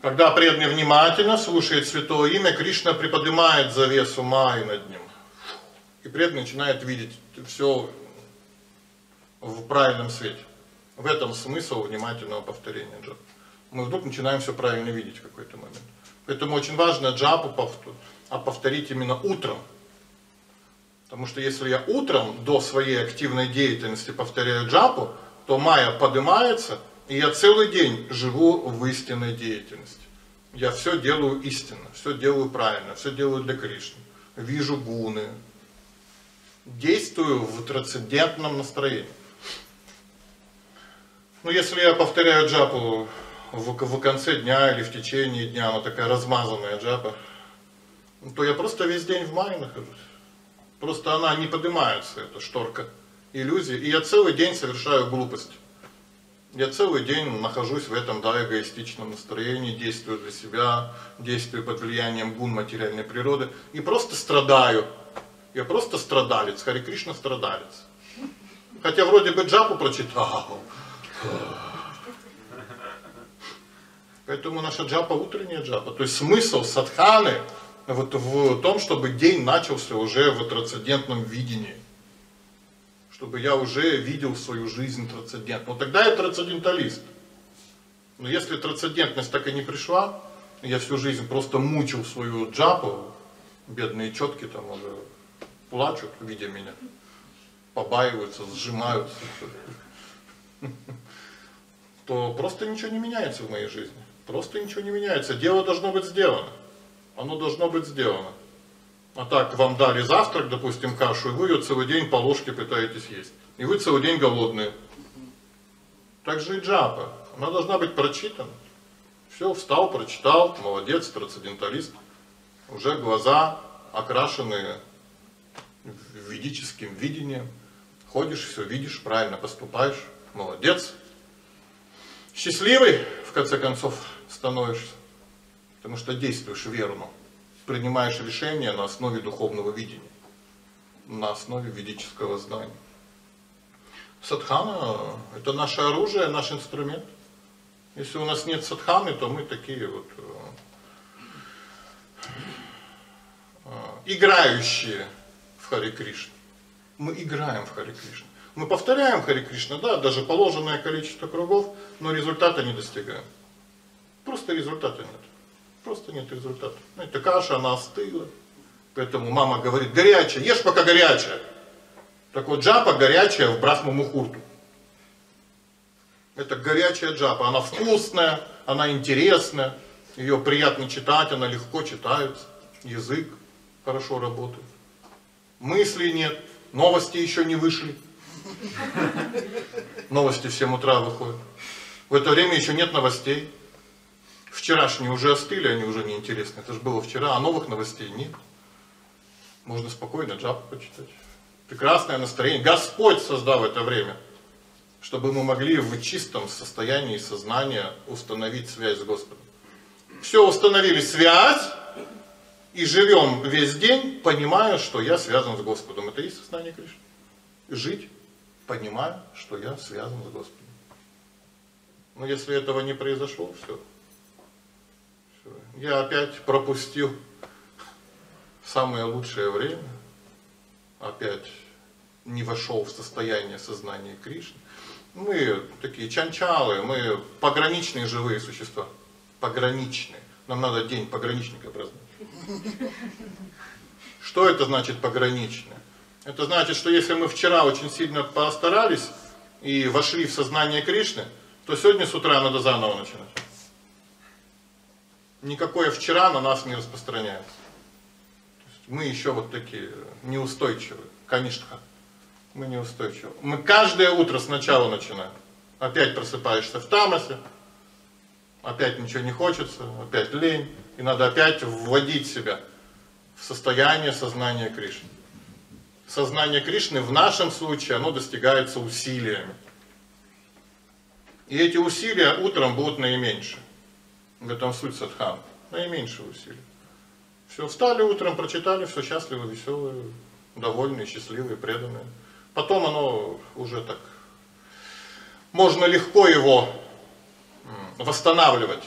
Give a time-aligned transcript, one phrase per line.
[0.00, 5.00] Когда преданный внимательно слушает святое имя, Кришна приподнимает завесу Майи над ним.
[6.04, 7.90] И преданный начинает видеть все
[9.40, 10.38] в правильном свете.
[10.96, 13.18] В этом смысл внимательного повторения джапа.
[13.72, 15.78] Мы вдруг начинаем все правильно видеть в какой-то момент.
[16.26, 17.70] Поэтому очень важно джапу
[18.28, 19.58] а повторить именно утром.
[21.04, 25.10] Потому что если я утром до своей активной деятельности повторяю джапу,
[25.46, 26.78] то майя поднимается,
[27.08, 30.00] и я целый день живу в истинной деятельности.
[30.52, 34.00] Я все делаю истинно, все делаю правильно, все делаю для Кришны.
[34.36, 35.28] Вижу гуны,
[36.64, 39.08] действую в трансцендентном настроении.
[41.42, 43.08] Ну, если я повторяю джапу
[43.52, 47.16] в, в конце дня или в течение дня, она такая размазанная джапа,
[48.36, 49.88] то я просто весь день в мае нахожусь.
[50.80, 52.88] Просто она не поднимается, эта шторка
[53.32, 55.52] иллюзии, и я целый день совершаю глупость.
[56.54, 62.34] Я целый день нахожусь в этом да, эгоистичном настроении, действую для себя, действую под влиянием
[62.34, 64.86] гун материальной природы и просто страдаю.
[65.52, 67.84] Я просто страдалец, Хари Кришна страдалец.
[68.82, 70.62] Хотя вроде бы джапу прочитал.
[74.24, 75.90] Поэтому наша джапа утренняя джапа.
[75.90, 77.34] То есть смысл садханы
[77.86, 81.76] вот в том, чтобы день начался уже в трансцендентном видении.
[83.18, 85.72] Чтобы я уже видел свою жизнь трансцендентно.
[85.72, 87.02] Но тогда я трансценденталист.
[88.18, 90.22] Но если трансцендентность так и не пришла,
[90.62, 93.12] я всю жизнь просто мучил свою джапу,
[93.66, 94.94] бедные четки там уже
[95.68, 96.72] плачут, видя меня,
[97.74, 99.16] побаиваются, сжимаются,
[102.06, 103.98] то просто ничего не меняется в моей жизни.
[104.28, 105.34] Просто ничего не меняется.
[105.34, 106.50] Дело должно быть сделано.
[107.16, 108.30] Оно должно быть сделано.
[109.18, 113.06] А так, вам дали завтрак, допустим, кашу, и вы ее целый день по ложке пытаетесь
[113.08, 113.32] есть.
[113.56, 114.72] И вы целый день голодные.
[116.22, 117.12] Так же и джапа.
[117.36, 118.52] Она должна быть прочитана.
[119.34, 121.92] Все, встал, прочитал, молодец, трансценденталист.
[122.68, 123.60] Уже глаза
[123.92, 124.78] окрашенные
[126.28, 127.48] ведическим видением.
[128.06, 130.00] Ходишь, все видишь, правильно поступаешь.
[130.32, 130.94] Молодец.
[132.36, 134.94] Счастливый, в конце концов, становишься.
[135.78, 137.08] Потому что действуешь верно,
[137.68, 140.00] принимаешь решения на основе духовного видения,
[141.06, 142.74] на основе ведического знания.
[144.22, 147.04] Садхана– это наше оружие, наш инструмент.
[147.94, 150.22] Если у нас нет садханы, то мы такие вот э,
[153.66, 153.70] э,
[154.06, 155.06] играющие
[155.58, 156.32] в Хари Кришна.
[156.96, 158.26] Мы играем в Хари Кришна.
[158.54, 163.24] Мы повторяем Хари Кришна, да, даже положенное количество кругов, но результата не достигаем.
[164.24, 165.27] Просто результата нет.
[165.88, 166.76] Просто нет результата.
[166.96, 168.28] Знаете, каша, она остыла.
[168.94, 171.40] Поэтому мама говорит, горячая, ешь пока горячая.
[172.34, 174.38] Так вот, джапа горячая в брахму мухурту.
[176.36, 179.78] Это горячая джапа, она вкусная, она интересная,
[180.16, 182.44] ее приятно читать, она легко читается,
[182.82, 183.26] язык
[183.86, 184.66] хорошо работает.
[185.58, 186.38] Мыслей нет,
[186.74, 187.96] новости еще не вышли.
[190.10, 191.36] Новости в 7 утра выходят.
[192.10, 193.50] В это время еще нет новостей.
[194.58, 196.58] Вчерашние уже остыли, они уже неинтересны.
[196.58, 198.32] Это же было вчера, а новых новостей нет.
[199.64, 201.06] Можно спокойно джапу почитать.
[201.68, 202.60] Прекрасное настроение.
[202.60, 204.16] Господь создал это время,
[205.00, 209.38] чтобы мы могли в чистом состоянии сознания установить связь с Господом.
[210.22, 211.62] Все, установили связь,
[212.74, 216.08] и живем весь день, понимая, что я связан с Господом.
[216.08, 216.98] Это и сознание Кришны.
[217.68, 218.08] Жить,
[218.66, 220.66] понимая, что я связан с Господом.
[222.16, 223.78] Но если этого не произошло, все,
[225.80, 227.14] я опять пропустил
[228.64, 229.82] самое лучшее время,
[231.00, 231.46] опять
[232.24, 234.56] не вошел в состояние сознания Кришны.
[235.14, 238.86] Мы такие чанчалы, мы пограничные живые существа.
[239.40, 240.20] Пограничные.
[240.48, 242.02] Нам надо день пограничника праздновать.
[244.20, 245.78] Что это значит пограничное?
[246.24, 249.08] Это значит, что если мы вчера очень сильно постарались
[249.62, 251.24] и вошли в сознание Кришны,
[251.66, 253.28] то сегодня с утра надо заново начинать
[255.48, 257.50] никакое вчера на нас не распространяется.
[258.86, 259.90] мы еще вот такие
[260.22, 261.80] неустойчивые, конечно.
[262.54, 263.32] Мы неустойчивы.
[263.42, 265.32] Мы каждое утро сначала начинаем.
[265.78, 267.38] Опять просыпаешься в тамасе,
[268.62, 272.60] опять ничего не хочется, опять лень, и надо опять вводить себя
[273.36, 275.08] в состояние сознания Кришны.
[276.06, 279.54] Сознание Кришны в нашем случае, оно достигается усилиями.
[281.48, 282.98] И эти усилия утром будут
[284.40, 284.48] наименьшие.
[284.48, 285.38] В этом суть садхана.
[285.70, 286.62] Наименьшее усилие.
[287.48, 290.04] Все, встали утром, прочитали, все счастливы, веселые,
[290.56, 292.04] довольные, счастливые, преданные.
[292.54, 293.98] Потом оно уже так,
[295.52, 296.68] можно легко его
[297.98, 298.84] восстанавливать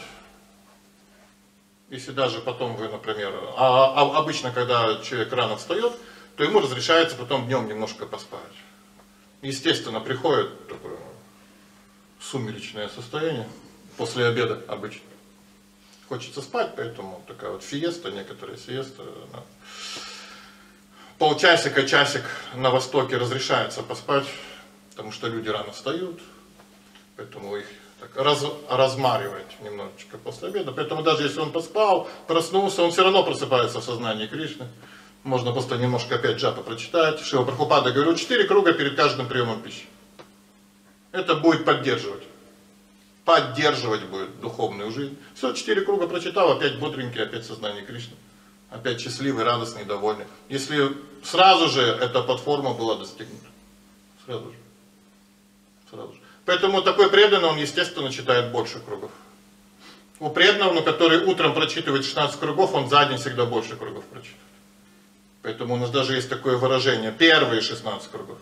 [1.90, 5.94] Если даже потом вы, например, а, а обычно, когда человек рано встает,
[6.38, 8.42] то ему разрешается потом днем немножко поспать.
[9.42, 10.98] Естественно, приходит такое
[12.20, 13.48] сумеречное состояние
[13.98, 15.11] после обеда обычно.
[16.12, 19.02] Хочется спать, поэтому такая вот фиеста, некоторая сиеста.
[19.32, 19.44] Да.
[21.18, 22.24] Полчасика, часик
[22.54, 24.26] на востоке разрешается поспать,
[24.90, 26.20] потому что люди рано встают,
[27.16, 27.66] поэтому их
[28.02, 30.74] так раз, размаривает немножечко после обеда.
[30.74, 34.68] Поэтому даже если он поспал, проснулся, он все равно просыпается в сознании Кришны.
[35.24, 37.22] Можно просто немножко опять джапа прочитать.
[37.22, 39.86] Шива Прабхупада говорил, четыре круга перед каждым приемом пищи.
[41.14, 42.24] Это будет поддерживать.
[43.26, 45.18] Поддерживать будет духовную жизнь.
[45.36, 48.16] Все, четыре круга прочитал, опять бодренький, опять сознание Кришны.
[48.70, 50.26] Опять счастливый, радостный, довольный.
[50.50, 53.46] Если сразу же эта платформа была достигнута.
[54.26, 54.58] Сразу же.
[55.90, 56.20] Сразу же.
[56.46, 59.12] Поэтому такой преданный, он, естественно, читает больше кругов.
[60.20, 64.40] У преданного, который утром прочитывает 16 кругов, он за день всегда больше кругов прочитывает.
[65.42, 68.38] Поэтому у нас даже есть такое выражение, первые 16 кругов.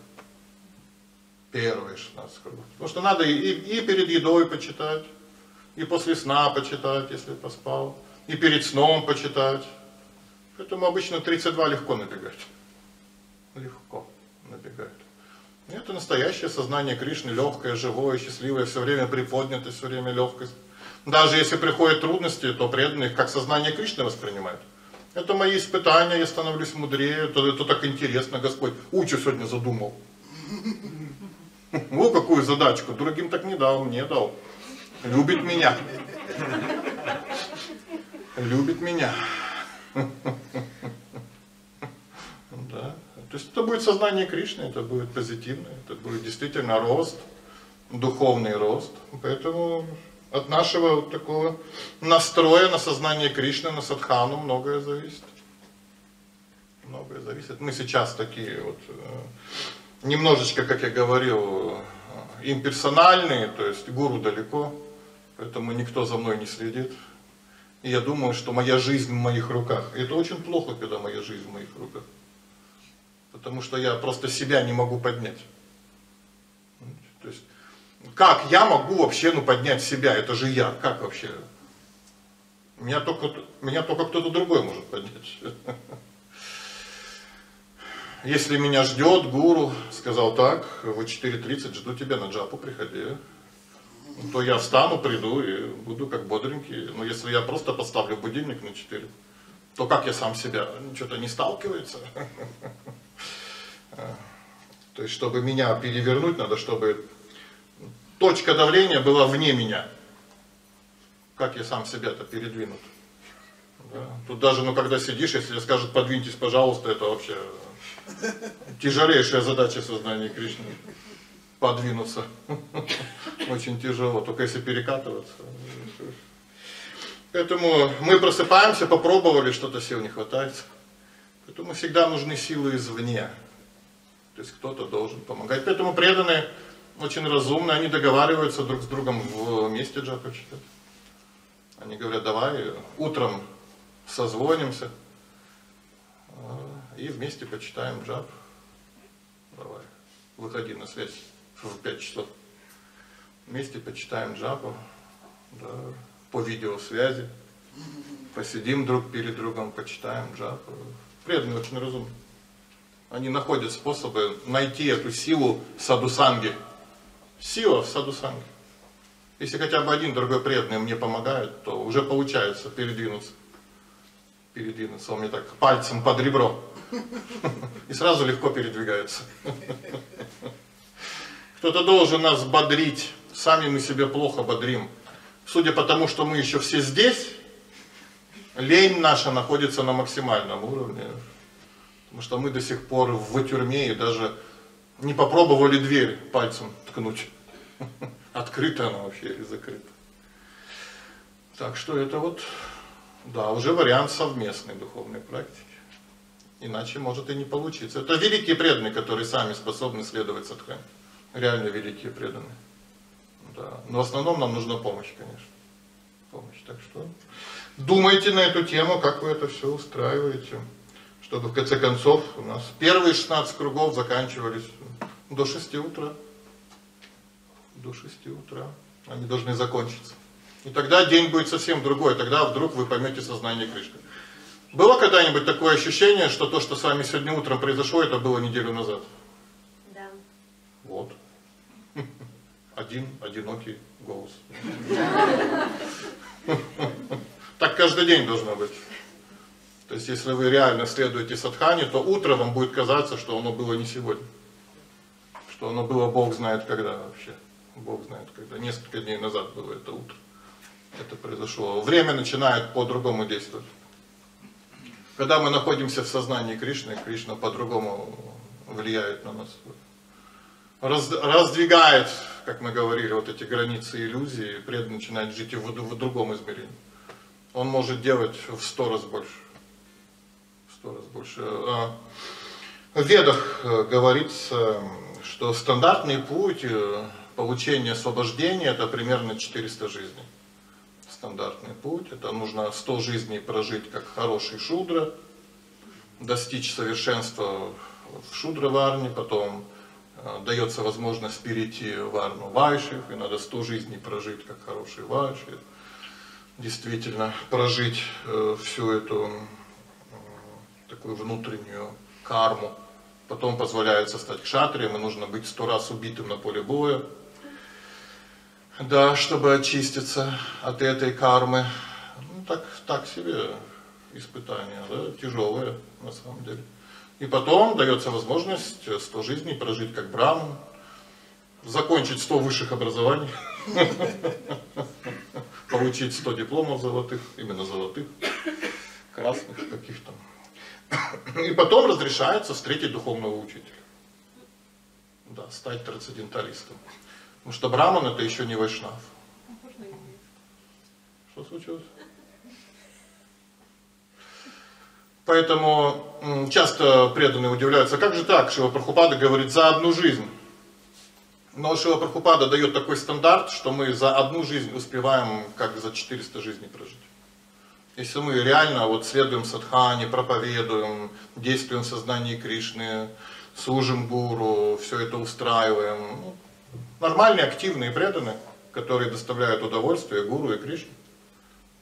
[1.52, 2.66] Первые 16 кругов.
[2.74, 5.04] Потому что надо и, и перед едой почитать,
[5.76, 7.98] и после сна почитать, если поспал,
[8.28, 9.64] и перед сном почитать.
[10.58, 12.38] Поэтому обычно 32 легко набегать.
[13.56, 14.08] Легко
[14.50, 14.92] набегает.
[15.72, 20.54] Это настоящее сознание Кришны, легкое, живое, счастливое, все время приподнятое, все время легкость.
[21.06, 24.60] Даже если приходят трудности, то преданные их как сознание Кришны воспринимают.
[25.14, 28.74] Это мои испытания, я становлюсь мудрее, это, это так интересно, Господь.
[28.92, 29.96] Учу сегодня задумал.
[31.72, 34.34] Вот какую задачку, другим так не дал, мне дал.
[35.04, 35.78] Любит меня.
[38.38, 39.14] Любит меня.
[39.94, 40.06] Да.
[43.30, 47.18] То есть это будет сознание Кришны, это будет позитивное, это будет действительно рост,
[47.92, 48.92] духовный рост.
[49.22, 49.86] Поэтому
[50.32, 51.58] от нашего такого
[52.02, 55.24] настроя на сознание Кришны, на садхану многое зависит.
[56.84, 57.60] Многое зависит.
[57.60, 58.94] Мы сейчас такие вот, э,
[60.04, 61.78] немножечко, как я говорил,
[62.44, 64.74] имперсональные, то есть гуру далеко,
[65.38, 66.92] поэтому никто за мной не следит.
[67.82, 69.92] И я думаю, что моя жизнь в моих руках.
[69.96, 72.04] И это очень плохо, когда моя жизнь в моих руках
[73.32, 75.38] потому что я просто себя не могу поднять.
[77.22, 77.44] То есть,
[78.16, 80.14] как я могу вообще ну, поднять себя?
[80.14, 80.72] Это же я.
[80.82, 81.30] Как вообще?
[82.78, 85.40] Меня только, меня только кто-то другой может поднять.
[88.26, 93.06] Если меня ждет гуру, сказал так, в 4.30 жду тебя на джапу, приходи.
[94.34, 96.90] То я встану, приду и буду как бодренький.
[96.98, 99.08] Но если я просто поставлю будильник на 4,
[99.76, 100.68] то как я сам себя?
[100.94, 102.00] Что-то не сталкивается.
[104.94, 107.06] То есть, чтобы меня перевернуть, надо, чтобы
[108.18, 109.88] точка давления была вне меня.
[111.38, 112.82] Как я сам себя-то передвинут?
[113.94, 114.10] Да?
[114.28, 117.38] Тут даже, ну, когда сидишь, если скажут, подвиньтесь, пожалуйста, это вообще
[118.82, 120.66] тяжелейшая задача сознания Кришны.
[121.60, 122.24] Подвинуться.
[123.50, 125.34] Очень тяжело, только если перекатываться.
[127.32, 130.54] Поэтому мы просыпаемся, попробовали, что-то сил не хватает.
[131.46, 133.30] Поэтому всегда нужны силы извне.
[134.36, 135.66] То есть кто-то должен помогать.
[135.66, 136.48] Поэтому преданные
[137.00, 140.60] очень разумны, они договариваются друг с другом вместе джапа читать.
[141.78, 143.42] Они говорят, давай утром
[144.08, 144.90] созвонимся
[147.00, 148.30] и вместе почитаем джап.
[149.58, 149.82] Давай,
[150.38, 151.14] выходи на связь
[151.56, 152.28] в 5 часов.
[153.48, 154.76] Вместе почитаем джапу,
[155.54, 155.68] да,
[156.32, 157.28] по видеосвязи.
[158.36, 160.72] Посидим друг перед другом, почитаем джапу.
[161.26, 162.10] Преданные очень разумны.
[163.10, 166.56] Они находят способы найти эту силу в садусанге.
[167.40, 168.44] Сила в садусанге.
[169.40, 173.32] Если хотя бы один другой преданный мне помогает, то уже получается передвинуться.
[174.54, 175.14] Передвинуться.
[175.14, 176.64] Он мне так пальцем под ребро.
[177.88, 179.24] И сразу легко передвигается.
[181.58, 183.12] Кто-то должен нас бодрить.
[183.34, 184.90] Сами мы себя плохо бодрим.
[185.46, 187.30] Судя по тому, что мы еще все здесь,
[188.56, 191.04] лень наша находится на максимальном уровне.
[192.06, 194.36] Потому что мы до сих пор в тюрьме и даже
[195.00, 197.30] не попробовали дверь пальцем ткнуть.
[198.34, 199.88] Открыта она вообще или закрыта.
[201.58, 202.42] Так что это вот,
[203.26, 205.69] да, уже вариант совместной духовной практики.
[206.62, 208.02] Иначе может и не получиться.
[208.02, 210.82] Это великие преданные, которые сами способны следовать садхане.
[211.34, 212.56] Реально великие преданные.
[213.56, 213.82] Да.
[213.90, 215.48] Но в основном нам нужна помощь, конечно.
[216.32, 216.62] Помощь.
[216.66, 217.08] Так что
[217.78, 220.60] думайте на эту тему, как вы это все устраиваете
[221.30, 224.66] чтобы в конце концов у нас первые 16 кругов заканчивались
[225.30, 226.14] до 6 утра.
[227.76, 228.66] До 6 утра.
[229.06, 230.16] Они должны закончиться.
[230.66, 234.00] И тогда день будет совсем другой, тогда вдруг вы поймете сознание Кришны.
[234.72, 238.72] Было когда-нибудь такое ощущение, что то, что с вами сегодня утром произошло, это было неделю
[238.72, 239.02] назад?
[239.96, 240.08] Да.
[240.84, 241.12] Вот.
[242.76, 244.32] Один одинокий голос.
[247.60, 248.72] Так каждый день должно быть.
[249.90, 253.74] То есть, если вы реально следуете садхане, то утро вам будет казаться, что оно было
[253.74, 254.24] не сегодня.
[255.52, 257.36] Что оно было Бог знает когда вообще.
[257.76, 258.58] Бог знает когда.
[258.58, 260.16] Несколько дней назад было это утро.
[261.02, 261.82] Это произошло.
[261.82, 263.66] Время начинает по-другому действовать.
[265.20, 268.18] Когда мы находимся в сознании Кришны, Кришна по-другому
[268.68, 269.50] влияет на нас.
[270.80, 272.08] Раз, раздвигает,
[272.46, 276.70] как мы говорили, вот эти границы иллюзии, преданный начинает жить в, в другом измерении.
[277.54, 279.34] Он может делать в сто раз больше.
[280.70, 281.42] В сто раз больше.
[281.44, 281.98] А,
[282.94, 284.82] в Ведах э, говорится,
[285.22, 290.24] что стандартный путь э, получения освобождения это примерно 400 жизней
[291.20, 292.14] стандартный путь.
[292.14, 295.14] Это нужно 100 жизней прожить как хороший шудра,
[296.22, 297.74] достичь совершенства
[298.30, 299.66] в шудра-варне, потом
[300.16, 305.60] э, дается возможность перейти в варну вайшев, и надо 100 жизней прожить как хороший вайшев.
[306.58, 309.30] Действительно, прожить э, всю эту
[310.88, 311.92] такую внутреннюю
[312.24, 312.72] карму.
[313.28, 317.02] Потом позволяется стать кшатрием, и нужно быть сто раз убитым на поле боя,
[318.80, 321.66] да, чтобы очиститься от этой кармы.
[322.34, 323.52] Ну, так, так себе
[324.14, 326.64] испытание, да, тяжелое на самом деле.
[327.20, 330.56] И потом дается возможность 100 жизней прожить как браман,
[331.66, 333.28] закончить 100 высших образований,
[335.70, 338.08] получить 100 дипломов золотых, именно золотых,
[339.14, 340.14] красных каких-то.
[341.44, 343.64] И потом разрешается встретить духовного учителя.
[345.26, 346.78] Да, стать трансценденталистом.
[347.40, 349.00] Потому что Браман это еще не Вайшнав.
[351.32, 351.84] Что случилось?
[355.26, 360.28] Поэтому часто преданные удивляются, как же так, Шива Прабхупада говорит за одну жизнь.
[361.56, 366.42] Но Шива Прабхупада дает такой стандарт, что мы за одну жизнь успеваем как за 400
[366.42, 366.98] жизней прожить.
[367.96, 373.10] Если мы реально вот следуем садхане, проповедуем, действуем в сознании Кришны,
[373.56, 376.36] служим гуру, все это устраиваем, ну,
[377.00, 378.38] нормальные, активные, преданные,
[378.72, 380.92] которые доставляют удовольствие гуру и Кришне,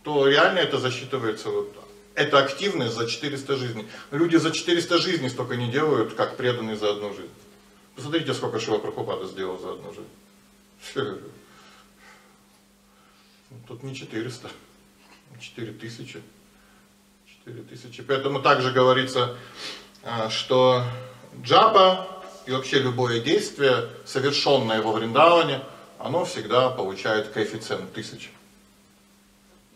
[0.03, 1.75] то реально это засчитывается вот
[2.15, 3.87] это активность за 400 жизней.
[4.09, 7.29] Люди за 400 жизней столько не делают, как преданные за одну жизнь.
[7.95, 10.09] Посмотрите, сколько Шива Прабхупада сделал за одну жизнь.
[10.79, 11.19] Все.
[13.67, 14.49] Тут не 400,
[15.39, 16.21] 4000.
[17.45, 18.03] 4000.
[18.03, 19.37] Поэтому также говорится,
[20.03, 20.83] а, что
[21.43, 22.16] джапа
[22.47, 25.61] и вообще любое действие, совершенное во Вриндаване,
[25.99, 28.29] оно всегда получает коэффициент тысячи.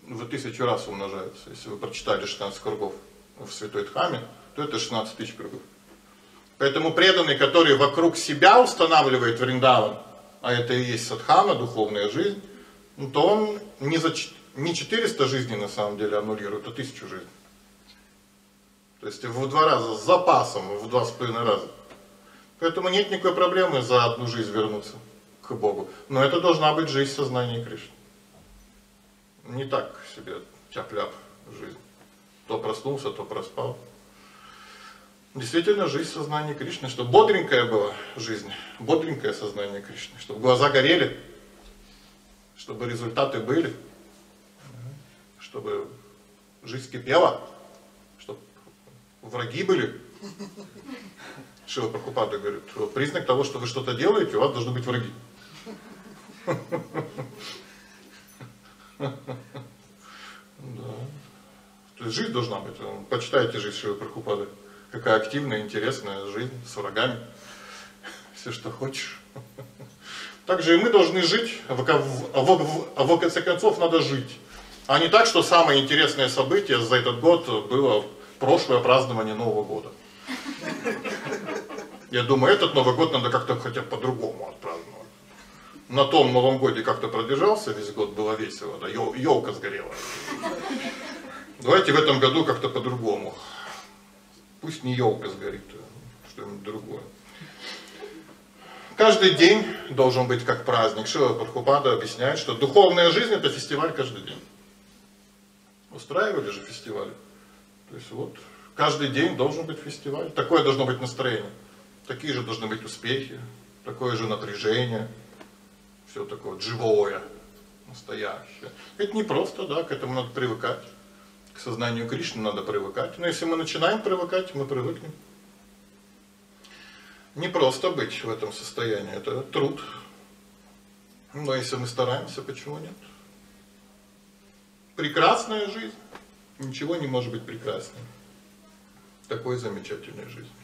[0.08, 1.50] В тысячу раз умножается.
[1.50, 2.94] Если вы прочитали 16 кругов
[3.38, 4.22] в Святой Дхаме,
[4.56, 5.60] то это 16 тысяч кругов.
[6.60, 9.98] Поэтому преданный, который вокруг себя устанавливает Вриндаван,
[10.42, 12.42] а это и есть садхана, духовная жизнь,
[12.96, 14.14] ну, то он не, за,
[14.56, 17.28] не 400 жизней на самом деле аннулирует, а тысячу жизней.
[19.02, 21.68] То есть в два раза, с запасом, в два с половиной раза.
[22.62, 24.94] Поэтому нет никакой проблемы за одну жизнь вернуться
[25.42, 25.90] к Богу.
[26.10, 27.90] Но это должна быть жизнь сознания Кришны.
[29.46, 30.36] Не так себе
[30.72, 31.12] тяп-ляп
[31.60, 31.78] жизнь.
[32.48, 33.80] То проснулся, то проспал.
[35.34, 41.20] Действительно, жизнь сознания Кришны, чтобы бодренькая была жизнь, бодренькое сознание Кришны, чтобы глаза горели,
[42.56, 43.76] чтобы результаты были,
[45.40, 45.88] чтобы
[46.62, 47.42] жизнь кипела,
[48.20, 48.40] чтобы
[49.24, 50.00] враги были,
[51.74, 52.64] Шива Прабхупада говорит,
[52.94, 55.10] признак того, что вы что-то делаете, у вас должны быть враги.
[58.98, 59.14] Да.
[61.98, 62.76] То есть жизнь должна быть.
[63.10, 64.50] Почитайте жизнь Шива Прабхупады.
[64.92, 67.18] Какая активная, интересная жизнь с врагами.
[68.36, 69.22] Все, что хочешь.
[70.46, 74.38] Также и мы должны жить, а в, а в конце концов надо жить.
[74.88, 78.04] А не так, что самое интересное событие за этот год было
[78.40, 79.90] прошлое празднование Нового года.
[82.12, 85.08] Я думаю, этот Новый год надо как-то хотя бы по-другому отпраздновать.
[85.88, 89.92] На том Новом годе как-то продержался, весь год было весело, да, елка сгорела.
[91.62, 93.34] Давайте в этом году как-то по-другому.
[94.60, 97.02] Пусть не елка сгорит, а что-нибудь другое.
[98.98, 101.08] Каждый день должен быть как праздник.
[101.08, 104.40] Шива Падхупада объясняет, что духовная жизнь это фестиваль каждый день.
[105.92, 107.12] Устраивали же фестивали.
[107.90, 108.36] То есть вот
[108.76, 110.30] каждый день должен быть фестиваль.
[110.32, 111.50] Такое должно быть настроение.
[112.08, 113.40] Такие же должны быть успехи,
[113.86, 115.08] такое же напряжение,
[116.08, 117.22] все такое живое.
[117.88, 118.72] настоящее.
[118.98, 120.84] Это не просто, да, к этому надо привыкать.
[121.54, 123.18] К сознанию Кришны надо привыкать.
[123.20, 125.12] Но если мы начинаем привыкать, мы привыкнем.
[127.36, 129.82] Не просто быть в этом состоянии, это труд.
[131.34, 132.96] Но если мы стараемся, почему нет?
[134.96, 135.96] Прекрасная жизнь.
[136.60, 138.06] Ничего не может быть прекраснее
[139.32, 140.61] такой замечательной жизни.